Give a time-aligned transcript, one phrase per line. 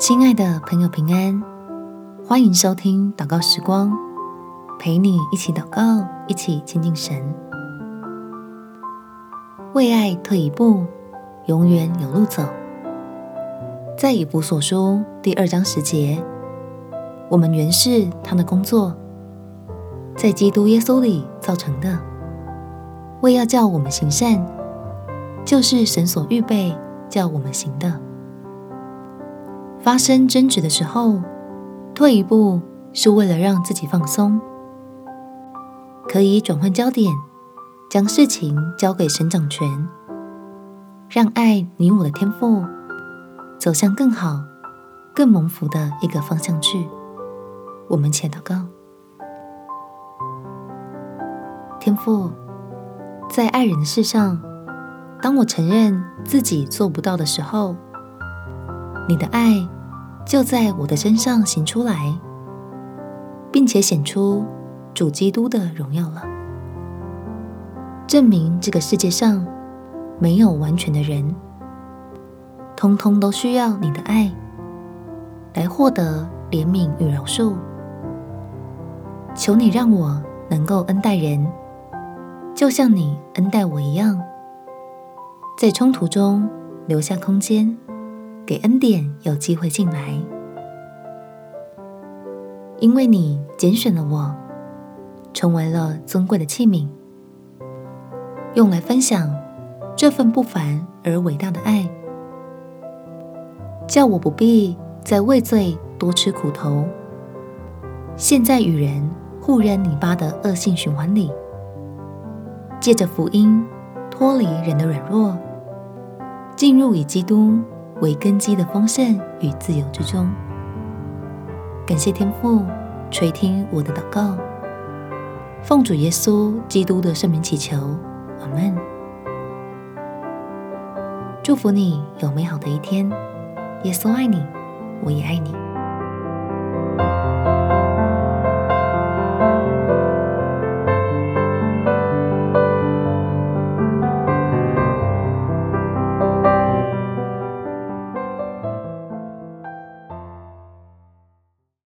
[0.00, 1.42] 亲爱的朋友，平安！
[2.26, 3.92] 欢迎收听祷告时光，
[4.78, 5.82] 陪你一起祷告，
[6.26, 7.22] 一起亲近神。
[9.74, 10.86] 为爱退一步，
[11.48, 12.42] 永远有路走。
[13.98, 16.24] 在以弗所书第二章十节，
[17.28, 18.96] 我们原是他的工作，
[20.16, 21.98] 在基督耶稣里造成的，
[23.20, 24.42] 为要叫我们行善，
[25.44, 26.74] 就是神所预备
[27.10, 28.00] 叫我们行的。
[29.82, 31.20] 发生争执的时候，
[31.94, 32.60] 退一步
[32.92, 34.38] 是为了让自己放松，
[36.06, 37.10] 可以转换焦点，
[37.90, 39.88] 将事情交给神掌权，
[41.08, 42.62] 让爱你我的天赋
[43.58, 44.40] 走向更好、
[45.14, 46.86] 更蒙福的一个方向去。
[47.88, 48.66] 我们且祷告：
[51.80, 52.30] 天赋，
[53.30, 54.40] 在爱人的事上，
[55.22, 57.74] 当我承认自己做不到的时候，
[59.10, 59.68] 你的爱
[60.24, 62.14] 就在我的身上行出来，
[63.50, 64.44] 并且显出
[64.94, 66.22] 主基督的荣耀了，
[68.06, 69.44] 证明这个世界上
[70.20, 71.34] 没有完全的人，
[72.76, 74.30] 通通都需要你的爱
[75.54, 77.54] 来获得怜悯与饶恕。
[79.34, 81.44] 求你让我能够恩待人，
[82.54, 84.22] 就像你恩待我一样，
[85.58, 86.48] 在冲突中
[86.86, 87.76] 留下空间。
[88.50, 90.12] 给恩典有机会进来，
[92.80, 94.34] 因为你拣选了我，
[95.32, 96.88] 成为了尊贵的器皿，
[98.54, 99.32] 用来分享
[99.94, 101.88] 这份不凡而伟大的爱，
[103.86, 106.84] 叫我不必再为罪多吃苦头，
[108.16, 109.08] 陷在与人
[109.40, 111.30] 互扔泥巴的恶性循环里，
[112.80, 113.64] 借着福音
[114.10, 115.38] 脱离人的软弱，
[116.56, 117.56] 进入以基督
[118.00, 120.26] 为根基的丰盛与自由之中，
[121.86, 122.64] 感谢天父
[123.10, 124.36] 垂听我的祷告，
[125.62, 127.76] 奉主耶稣基督的圣名祈求，
[128.40, 128.74] 阿门。
[131.42, 133.08] 祝福你有美好的一天，
[133.82, 134.42] 耶稣爱你，
[135.02, 135.69] 我也爱你。